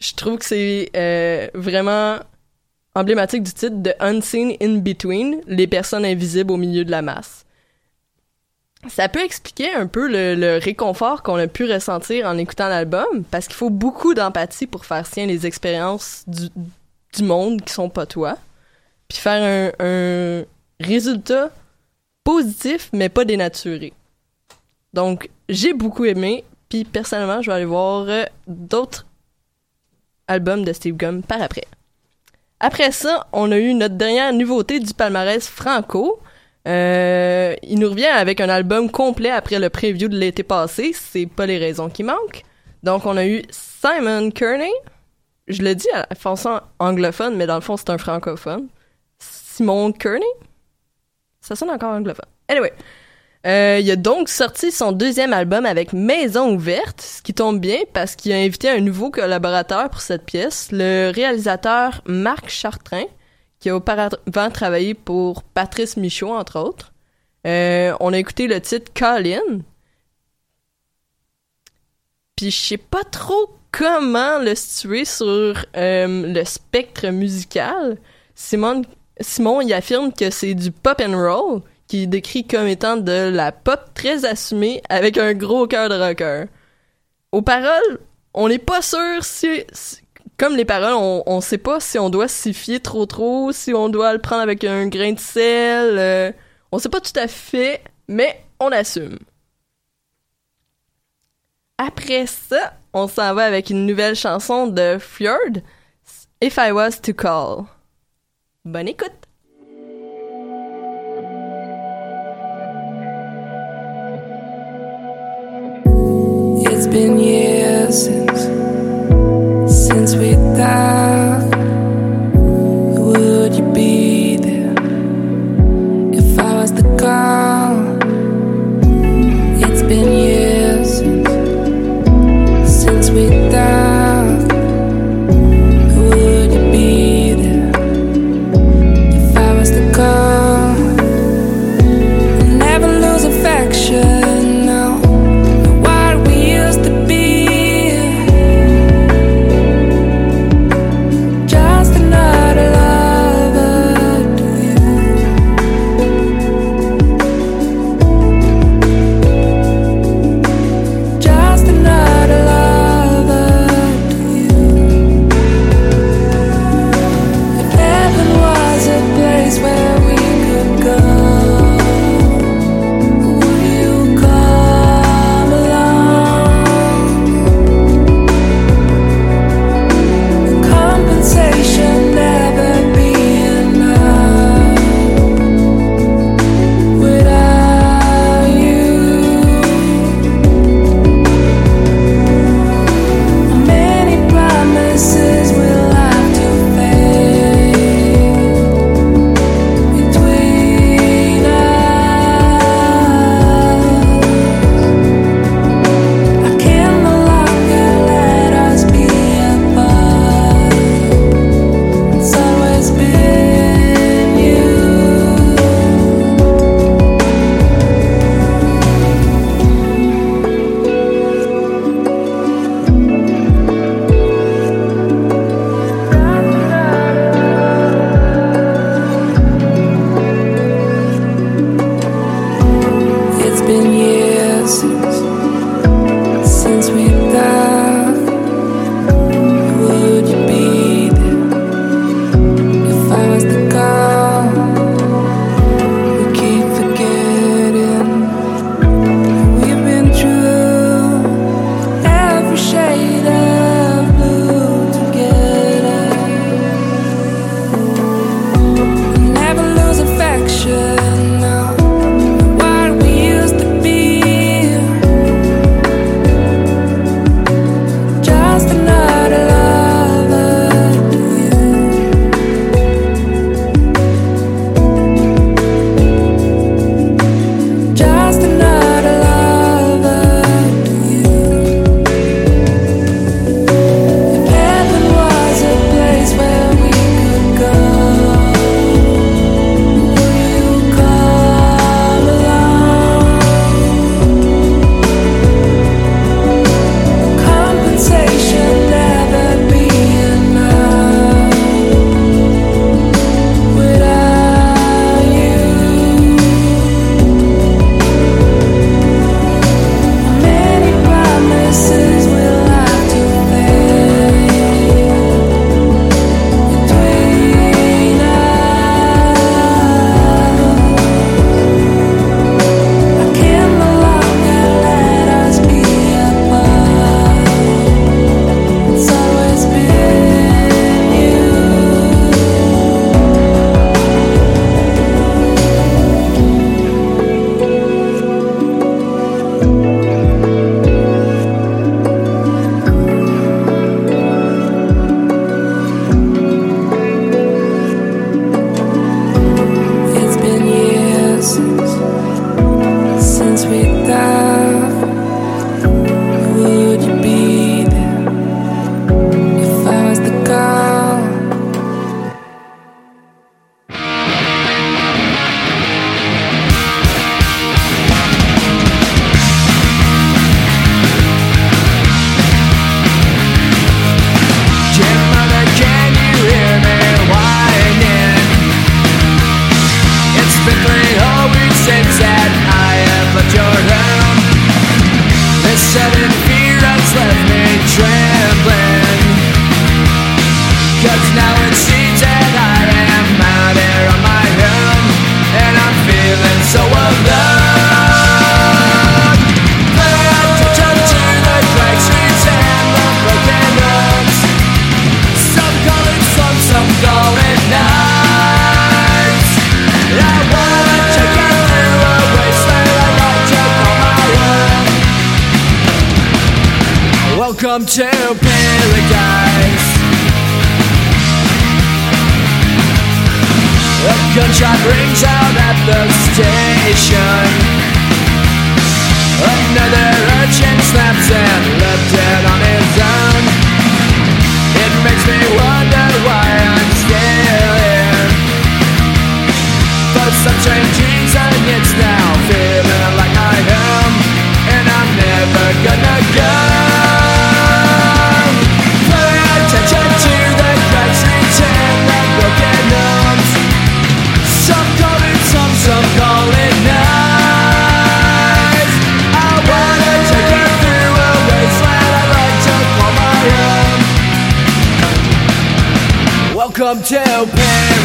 je 0.00 0.12
trouve 0.14 0.38
que 0.38 0.44
c'est 0.44 0.90
euh, 0.96 1.46
vraiment 1.54 2.18
emblématique 2.96 3.44
du 3.44 3.52
titre 3.52 3.76
de 3.76 3.94
Unseen 4.00 4.56
in 4.60 4.78
Between, 4.78 5.40
les 5.46 5.68
personnes 5.68 6.04
invisibles 6.04 6.50
au 6.50 6.56
milieu 6.56 6.84
de 6.84 6.90
la 6.90 7.00
masse. 7.00 7.46
Ça 8.88 9.08
peut 9.08 9.22
expliquer 9.22 9.72
un 9.72 9.86
peu 9.86 10.08
le, 10.08 10.58
réconfort 10.58 11.22
qu'on 11.22 11.36
a 11.36 11.46
pu 11.46 11.70
ressentir 11.70 12.26
en 12.26 12.36
écoutant 12.36 12.68
l'album, 12.68 13.24
parce 13.30 13.46
qu'il 13.46 13.56
faut 13.56 13.70
beaucoup 13.70 14.14
d'empathie 14.14 14.66
pour 14.66 14.84
faire 14.84 15.06
sien 15.06 15.26
les 15.26 15.46
expériences 15.46 16.24
du, 16.26 16.48
du 17.14 17.22
monde 17.22 17.62
qui 17.62 17.72
sont 17.72 17.88
pas 17.88 18.06
toi, 18.06 18.36
puis 19.08 19.18
faire 19.18 19.72
un, 19.78 19.84
un 19.84 20.44
résultat 20.80 21.50
positif, 22.24 22.90
mais 22.92 23.08
pas 23.08 23.24
dénaturé. 23.24 23.92
Donc, 24.92 25.30
j'ai 25.48 25.72
beaucoup 25.72 26.04
aimé, 26.04 26.44
puis 26.68 26.84
personnellement, 26.84 27.40
je 27.40 27.50
vais 27.50 27.56
aller 27.56 27.64
voir 27.64 28.06
euh, 28.08 28.24
d'autres 28.46 29.06
albums 30.28 30.64
de 30.64 30.72
Steve 30.72 30.96
Gum 30.96 31.22
par 31.22 31.42
après. 31.42 31.64
Après 32.60 32.92
ça, 32.92 33.26
on 33.32 33.50
a 33.50 33.58
eu 33.58 33.74
notre 33.74 33.96
dernière 33.96 34.32
nouveauté 34.32 34.78
du 34.80 34.94
palmarès 34.94 35.46
franco. 35.46 36.20
Euh, 36.68 37.54
il 37.62 37.78
nous 37.78 37.90
revient 37.90 38.06
avec 38.06 38.40
un 38.40 38.48
album 38.48 38.90
complet 38.90 39.30
après 39.30 39.58
le 39.58 39.68
preview 39.70 40.08
de 40.08 40.16
l'été 40.16 40.42
passé. 40.42 40.92
C'est 40.94 41.26
pas 41.26 41.46
les 41.46 41.58
raisons 41.58 41.88
qui 41.88 42.02
manquent. 42.02 42.42
Donc, 42.82 43.06
on 43.06 43.16
a 43.16 43.26
eu 43.26 43.42
Simon 43.50 44.30
Kearney. 44.30 44.72
Je 45.48 45.62
le 45.62 45.74
dis 45.74 45.88
à 45.92 46.14
façon 46.14 46.60
anglophone, 46.78 47.36
mais 47.36 47.46
dans 47.46 47.56
le 47.56 47.60
fond, 47.60 47.76
c'est 47.76 47.90
un 47.90 47.98
francophone. 47.98 48.68
Simon 49.18 49.92
Kearney. 49.92 50.24
Ça 51.40 51.56
sonne 51.56 51.70
encore 51.70 51.90
anglophone. 51.90 52.28
Anyway. 52.48 52.72
Euh, 53.44 53.80
il 53.82 53.90
a 53.90 53.96
donc 53.96 54.28
sorti 54.28 54.70
son 54.70 54.92
deuxième 54.92 55.32
album 55.32 55.66
avec 55.66 55.92
Maison 55.92 56.54
ouverte, 56.54 57.00
ce 57.00 57.22
qui 57.22 57.34
tombe 57.34 57.58
bien 57.58 57.78
parce 57.92 58.14
qu'il 58.14 58.32
a 58.32 58.36
invité 58.36 58.68
un 58.68 58.78
nouveau 58.78 59.10
collaborateur 59.10 59.90
pour 59.90 60.00
cette 60.00 60.24
pièce, 60.24 60.68
le 60.70 61.10
réalisateur 61.12 62.02
Marc 62.06 62.48
Chartrain, 62.48 63.02
qui 63.62 63.70
a 63.70 63.76
auparavant 63.76 64.50
travaillé 64.52 64.92
pour 64.92 65.44
Patrice 65.44 65.96
Michaud, 65.96 66.32
entre 66.32 66.58
autres. 66.58 66.92
Euh, 67.46 67.94
on 68.00 68.12
a 68.12 68.18
écouté 68.18 68.48
le 68.48 68.60
titre 68.60 68.90
Colin. 68.92 69.60
Puis 72.36 72.50
je 72.50 72.56
sais 72.60 72.76
pas 72.76 73.04
trop 73.04 73.54
comment 73.70 74.40
le 74.40 74.56
situer 74.56 75.04
sur 75.04 75.24
euh, 75.76 76.32
le 76.34 76.44
spectre 76.44 77.06
musical. 77.10 77.98
Simon, 78.34 78.82
Simon 79.20 79.60
il 79.60 79.72
affirme 79.72 80.12
que 80.12 80.30
c'est 80.30 80.54
du 80.54 80.72
pop 80.72 81.00
and 81.00 81.16
roll, 81.16 81.62
qui 81.86 82.08
décrit 82.08 82.44
comme 82.44 82.66
étant 82.66 82.96
de 82.96 83.30
la 83.32 83.52
pop 83.52 83.80
très 83.94 84.24
assumée 84.24 84.82
avec 84.88 85.18
un 85.18 85.34
gros 85.34 85.68
cœur 85.68 85.88
de 85.88 85.94
rocker. 85.94 86.46
Aux 87.30 87.42
paroles, 87.42 88.00
on 88.34 88.48
n'est 88.48 88.58
pas 88.58 88.82
sûr 88.82 89.22
si- 89.22 89.64
comme 90.42 90.56
les 90.56 90.64
paroles, 90.64 90.94
on, 90.94 91.22
on 91.24 91.40
sait 91.40 91.56
pas 91.56 91.78
si 91.78 92.00
on 92.00 92.10
doit 92.10 92.26
s'y 92.26 92.52
fier 92.52 92.80
trop 92.80 93.06
trop, 93.06 93.52
si 93.52 93.72
on 93.72 93.88
doit 93.88 94.12
le 94.12 94.18
prendre 94.18 94.42
avec 94.42 94.64
un 94.64 94.88
grain 94.88 95.12
de 95.12 95.20
sel. 95.20 95.96
euh, 95.96 96.32
on 96.72 96.80
sait 96.80 96.88
pas 96.88 97.00
tout 97.00 97.12
à 97.14 97.28
fait, 97.28 97.80
mais 98.08 98.44
on 98.58 98.72
assume. 98.72 99.20
Après 101.78 102.26
ça, 102.26 102.72
on 102.92 103.06
s'en 103.06 103.34
va 103.34 103.44
avec 103.44 103.70
une 103.70 103.86
nouvelle 103.86 104.16
chanson 104.16 104.66
de 104.66 104.98
Fjord, 104.98 105.62
If 106.42 106.56
I 106.58 106.72
Was 106.72 106.98
to 107.02 107.12
Call. 107.14 107.66
Bonne 108.64 108.88
écoute! 108.88 109.12
Welcome 417.72 417.86
to 417.86 418.11
Welcome 466.92 467.06
to 467.06 468.01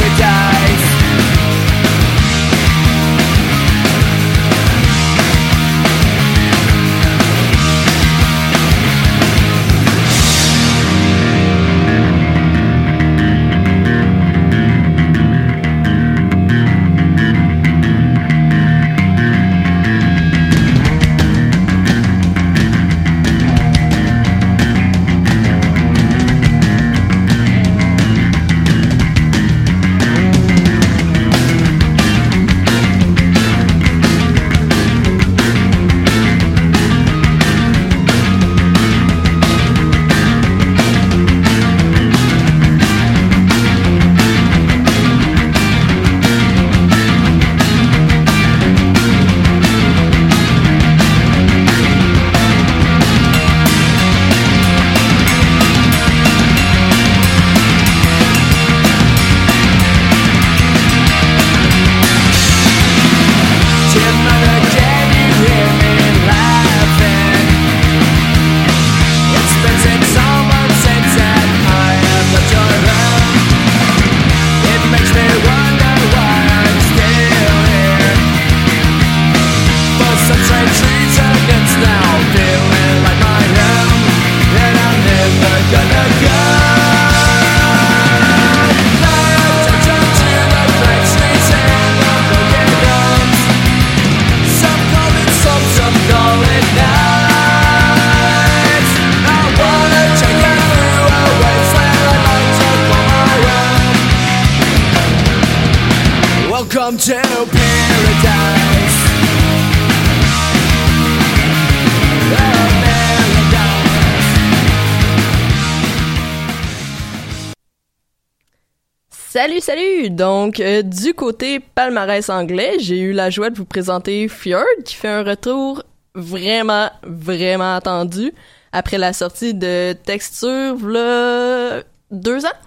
Salut, 119.39 119.61
salut! 119.61 120.09
Donc, 120.09 120.59
euh, 120.59 120.81
du 120.81 121.13
côté 121.13 121.59
palmarès 121.59 122.27
anglais, 122.27 122.77
j'ai 122.79 122.97
eu 122.97 123.11
la 123.11 123.29
joie 123.29 123.51
de 123.51 123.55
vous 123.55 123.65
présenter 123.65 124.27
Fjord, 124.27 124.65
qui 124.83 124.95
fait 124.95 125.09
un 125.09 125.21
retour 125.21 125.83
vraiment, 126.15 126.89
vraiment 127.03 127.75
attendu 127.75 128.33
après 128.71 128.97
la 128.97 129.13
sortie 129.13 129.53
de 129.53 129.93
Texture, 129.93 130.75
v'là 130.75 131.83
deux 132.09 132.47
ans. 132.47 132.59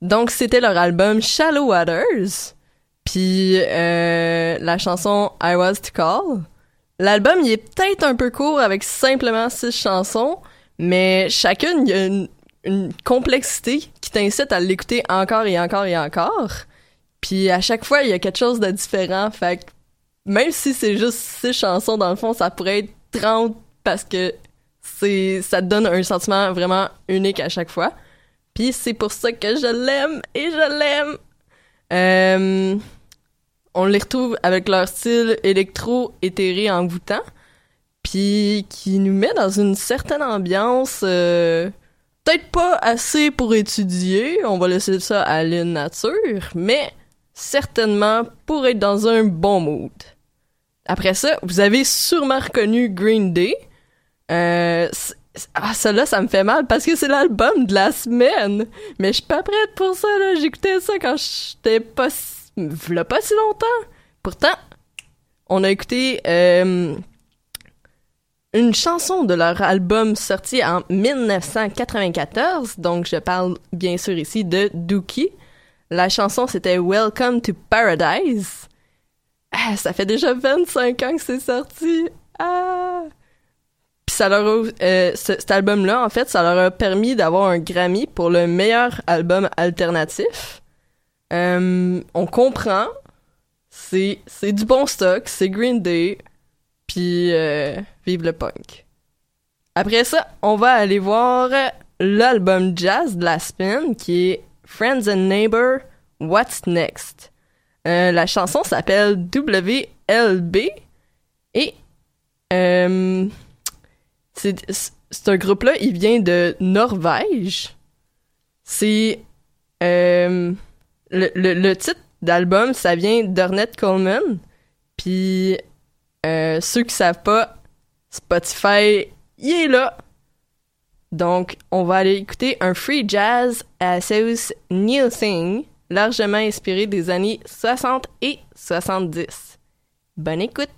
Donc, 0.00 0.30
c'était 0.30 0.60
leur 0.60 0.78
album 0.78 1.20
Shallow 1.20 1.64
Waters, 1.64 2.54
puis 3.04 3.56
euh, 3.66 4.58
la 4.60 4.78
chanson 4.78 5.32
I 5.42 5.56
Was 5.56 5.74
to 5.82 5.90
Call. 5.92 6.44
L'album, 7.00 7.40
il 7.42 7.50
est 7.50 7.56
peut-être 7.56 8.04
un 8.04 8.14
peu 8.14 8.30
court 8.30 8.60
avec 8.60 8.84
simplement 8.84 9.50
six 9.50 9.72
chansons, 9.72 10.38
mais 10.78 11.26
chacune, 11.30 11.84
il 11.84 11.88
y 11.88 11.92
a 11.94 12.06
une 12.64 12.92
complexité 13.04 13.90
qui 14.12 14.18
t'incite 14.18 14.52
à 14.52 14.60
l'écouter 14.60 15.02
encore 15.08 15.46
et 15.46 15.58
encore 15.58 15.84
et 15.84 15.96
encore. 15.96 16.52
Puis 17.20 17.50
à 17.50 17.60
chaque 17.60 17.84
fois, 17.84 18.02
il 18.02 18.10
y 18.10 18.12
a 18.12 18.18
quelque 18.18 18.38
chose 18.38 18.60
de 18.60 18.70
différent. 18.70 19.30
Fait 19.30 19.58
que 19.58 19.70
même 20.26 20.50
si 20.50 20.74
c'est 20.74 20.96
juste 20.96 21.18
six 21.18 21.52
chansons, 21.52 21.96
dans 21.96 22.10
le 22.10 22.16
fond, 22.16 22.32
ça 22.32 22.50
pourrait 22.50 22.80
être 22.80 22.90
30 23.12 23.56
parce 23.84 24.04
que 24.04 24.34
c'est 24.80 25.42
ça 25.42 25.60
te 25.62 25.66
donne 25.66 25.86
un 25.86 26.02
sentiment 26.02 26.52
vraiment 26.52 26.88
unique 27.08 27.40
à 27.40 27.48
chaque 27.48 27.70
fois. 27.70 27.92
Puis 28.54 28.72
c'est 28.72 28.94
pour 28.94 29.12
ça 29.12 29.32
que 29.32 29.48
je 29.56 29.86
l'aime 29.86 30.20
et 30.34 30.50
je 30.50 30.78
l'aime. 30.78 31.16
Euh, 31.92 32.76
on 33.74 33.84
les 33.86 33.98
retrouve 33.98 34.36
avec 34.42 34.68
leur 34.68 34.88
style 34.88 35.38
électro 35.42 36.14
éthéré 36.22 36.70
envoûtant, 36.70 37.22
puis 38.02 38.66
qui 38.68 38.98
nous 38.98 39.12
met 39.12 39.32
dans 39.34 39.48
une 39.48 39.74
certaine 39.74 40.22
ambiance 40.22 41.00
euh, 41.02 41.70
peut-être 42.24 42.50
pas 42.50 42.76
assez 42.76 43.30
pour 43.30 43.54
étudier, 43.54 44.44
on 44.44 44.58
va 44.58 44.68
laisser 44.68 45.00
ça 45.00 45.22
à 45.22 45.42
la 45.42 45.64
nature, 45.64 46.50
mais 46.54 46.92
certainement 47.34 48.22
pour 48.46 48.66
être 48.66 48.78
dans 48.78 49.08
un 49.08 49.24
bon 49.24 49.60
mood. 49.60 49.90
Après 50.86 51.14
ça, 51.14 51.38
vous 51.42 51.60
avez 51.60 51.84
sûrement 51.84 52.40
reconnu 52.40 52.88
Green 52.88 53.32
Day. 53.32 53.54
Euh, 54.30 54.88
Ah, 55.54 55.72
ça 55.72 55.92
là, 55.92 56.04
ça 56.04 56.20
me 56.20 56.28
fait 56.28 56.44
mal 56.44 56.66
parce 56.66 56.84
que 56.84 56.94
c'est 56.94 57.08
l'album 57.08 57.64
de 57.64 57.72
la 57.72 57.90
semaine. 57.92 58.66
Mais 58.98 59.08
je 59.08 59.14
suis 59.14 59.22
pas 59.22 59.42
prête 59.42 59.74
pour 59.74 59.94
ça, 59.94 60.08
là. 60.18 60.34
J'écoutais 60.34 60.80
ça 60.80 60.94
quand 61.00 61.16
j'étais 61.16 61.80
pas... 61.80 62.08
v'là 62.56 63.04
pas 63.04 63.20
si 63.22 63.34
longtemps. 63.34 63.66
Pourtant, 64.22 64.54
on 65.48 65.64
a 65.64 65.70
écouté 65.70 66.20
euh, 66.26 66.94
une 68.54 68.74
chanson 68.74 69.24
de 69.24 69.34
leur 69.34 69.60
album 69.62 70.14
sorti 70.16 70.62
en 70.64 70.82
1994. 70.90 72.74
Donc, 72.78 73.06
je 73.06 73.16
parle 73.16 73.56
bien 73.72 73.96
sûr 73.96 74.16
ici 74.18 74.44
de 74.44 74.70
Dookie. 74.74 75.30
La 75.90 76.08
chanson, 76.08 76.46
c'était 76.46 76.78
Welcome 76.78 77.40
to 77.40 77.52
Paradise. 77.70 78.68
Ah, 79.52 79.76
ça 79.76 79.92
fait 79.92 80.06
déjà 80.06 80.34
25 80.34 81.02
ans 81.02 81.16
que 81.16 81.22
c'est 81.22 81.40
sorti. 81.40 82.08
Ah! 82.38 83.02
Puis 84.06 84.16
ça 84.16 84.28
leur 84.28 84.46
a, 84.46 84.64
euh, 84.82 85.12
ce- 85.14 85.34
cet 85.38 85.50
album-là, 85.50 86.04
en 86.04 86.08
fait, 86.08 86.28
ça 86.28 86.42
leur 86.42 86.58
a 86.66 86.70
permis 86.70 87.14
d'avoir 87.14 87.48
un 87.48 87.58
Grammy 87.58 88.06
pour 88.06 88.30
le 88.30 88.46
meilleur 88.46 89.00
album 89.06 89.48
alternatif. 89.56 90.62
Euh, 91.32 92.00
on 92.14 92.26
comprend. 92.26 92.86
C'est, 93.70 94.18
c'est 94.26 94.52
du 94.52 94.64
bon 94.66 94.86
stock, 94.86 95.22
c'est 95.26 95.48
Green 95.48 95.80
Day. 95.80 96.18
Puis 96.92 97.32
euh, 97.32 97.80
vive 98.04 98.22
le 98.22 98.34
punk. 98.34 98.84
Après 99.74 100.04
ça, 100.04 100.28
on 100.42 100.56
va 100.56 100.72
aller 100.72 100.98
voir 100.98 101.48
l'album 101.98 102.76
jazz 102.76 103.16
de 103.16 103.24
la 103.24 103.38
semaine 103.38 103.96
qui 103.96 104.30
est 104.30 104.44
Friends 104.66 105.08
and 105.08 105.28
Neighbor, 105.28 105.78
What's 106.20 106.66
Next? 106.66 107.32
Euh, 107.88 108.12
la 108.12 108.26
chanson 108.26 108.62
s'appelle 108.62 109.16
WLB 109.34 110.56
et 111.54 111.74
euh, 112.52 113.26
c'est 114.34 115.28
un 115.28 115.36
groupe-là, 115.36 115.72
il 115.80 115.94
vient 115.94 116.20
de 116.20 116.54
Norvège. 116.60 117.74
C'est 118.64 119.20
euh, 119.82 120.52
le, 121.10 121.30
le, 121.34 121.54
le 121.54 121.74
titre 121.74 122.00
d'album, 122.20 122.74
ça 122.74 122.94
vient 122.96 123.24
d'Ornette 123.24 123.76
Coleman. 123.76 124.38
Puis 124.98 125.56
euh, 126.24 126.60
ceux 126.60 126.82
qui 126.82 126.94
savent 126.94 127.22
pas, 127.22 127.56
Spotify, 128.10 129.06
il 129.38 129.64
est 129.64 129.68
là. 129.68 129.96
Donc, 131.10 131.56
on 131.70 131.84
va 131.84 131.96
aller 131.96 132.14
écouter 132.14 132.56
un 132.60 132.74
free 132.74 133.04
jazz 133.06 133.64
à 133.80 133.98
New 134.70 135.08
Thing, 135.10 135.64
largement 135.90 136.38
inspiré 136.38 136.86
des 136.86 137.10
années 137.10 137.40
60 137.44 138.06
et 138.22 138.38
70. 138.54 139.58
Bonne 140.16 140.42
écoute! 140.42 140.68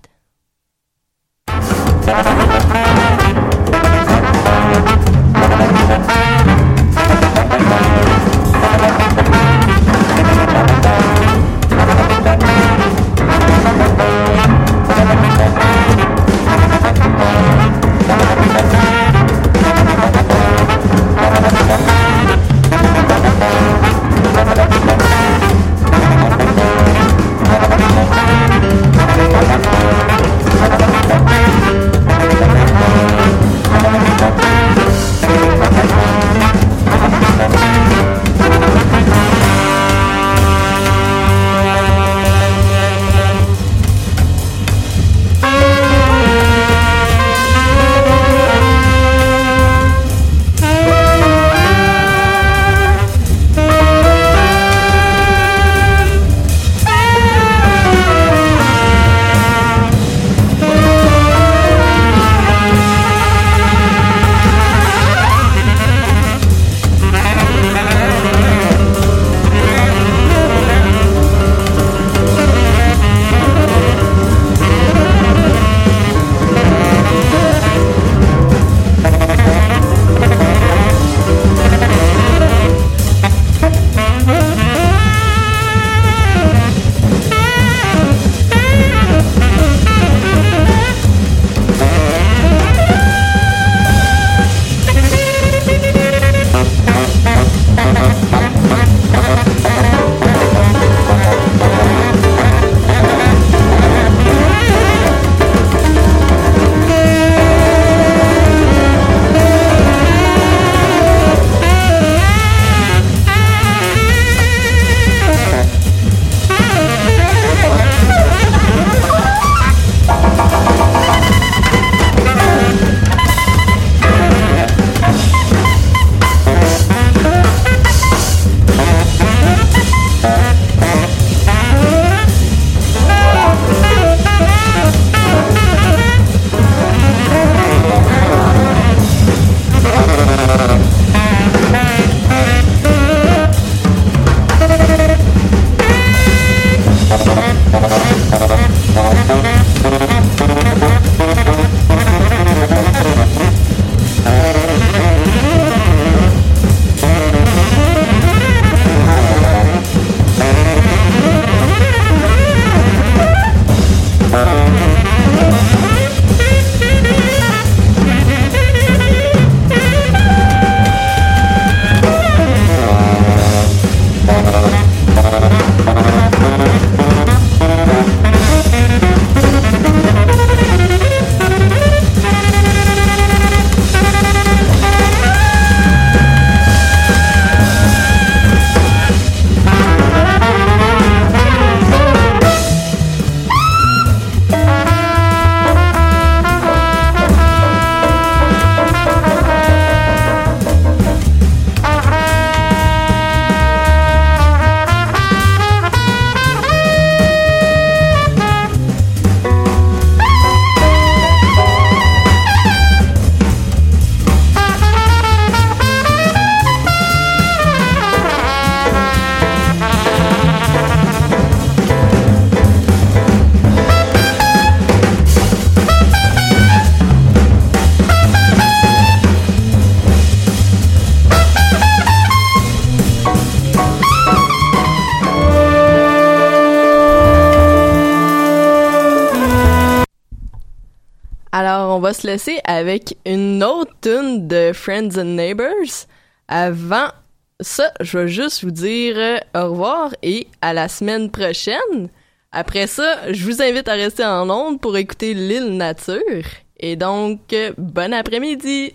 Avec 242.85 243.17
une 243.25 243.65
autre 243.65 243.95
tune 244.03 244.47
de 244.47 244.73
Friends 244.75 245.17
and 245.19 245.37
Neighbors. 245.37 246.05
Avant 246.49 247.09
ça, 247.59 247.91
je 248.01 248.19
vais 248.19 248.29
juste 248.29 248.63
vous 248.63 248.73
dire 248.73 249.15
euh, 249.17 249.39
au 249.55 249.71
revoir 249.71 250.15
et 250.23 250.49
à 250.61 250.75
la 250.75 250.89
semaine 250.89 251.31
prochaine. 251.31 252.11
Après 252.53 252.87
ça, 252.87 253.33
je 253.33 253.43
vous 253.43 253.63
invite 253.63 253.89
à 253.89 253.95
rester 253.95 254.23
en 254.23 254.51
onde 254.51 254.83
pour 254.83 254.99
écouter 254.99 255.33
l'île 255.33 255.79
nature. 255.79 256.45
Et 256.79 256.97
donc, 256.97 257.41
euh, 257.55 257.73
bon 257.79 258.13
après-midi! 258.13 258.93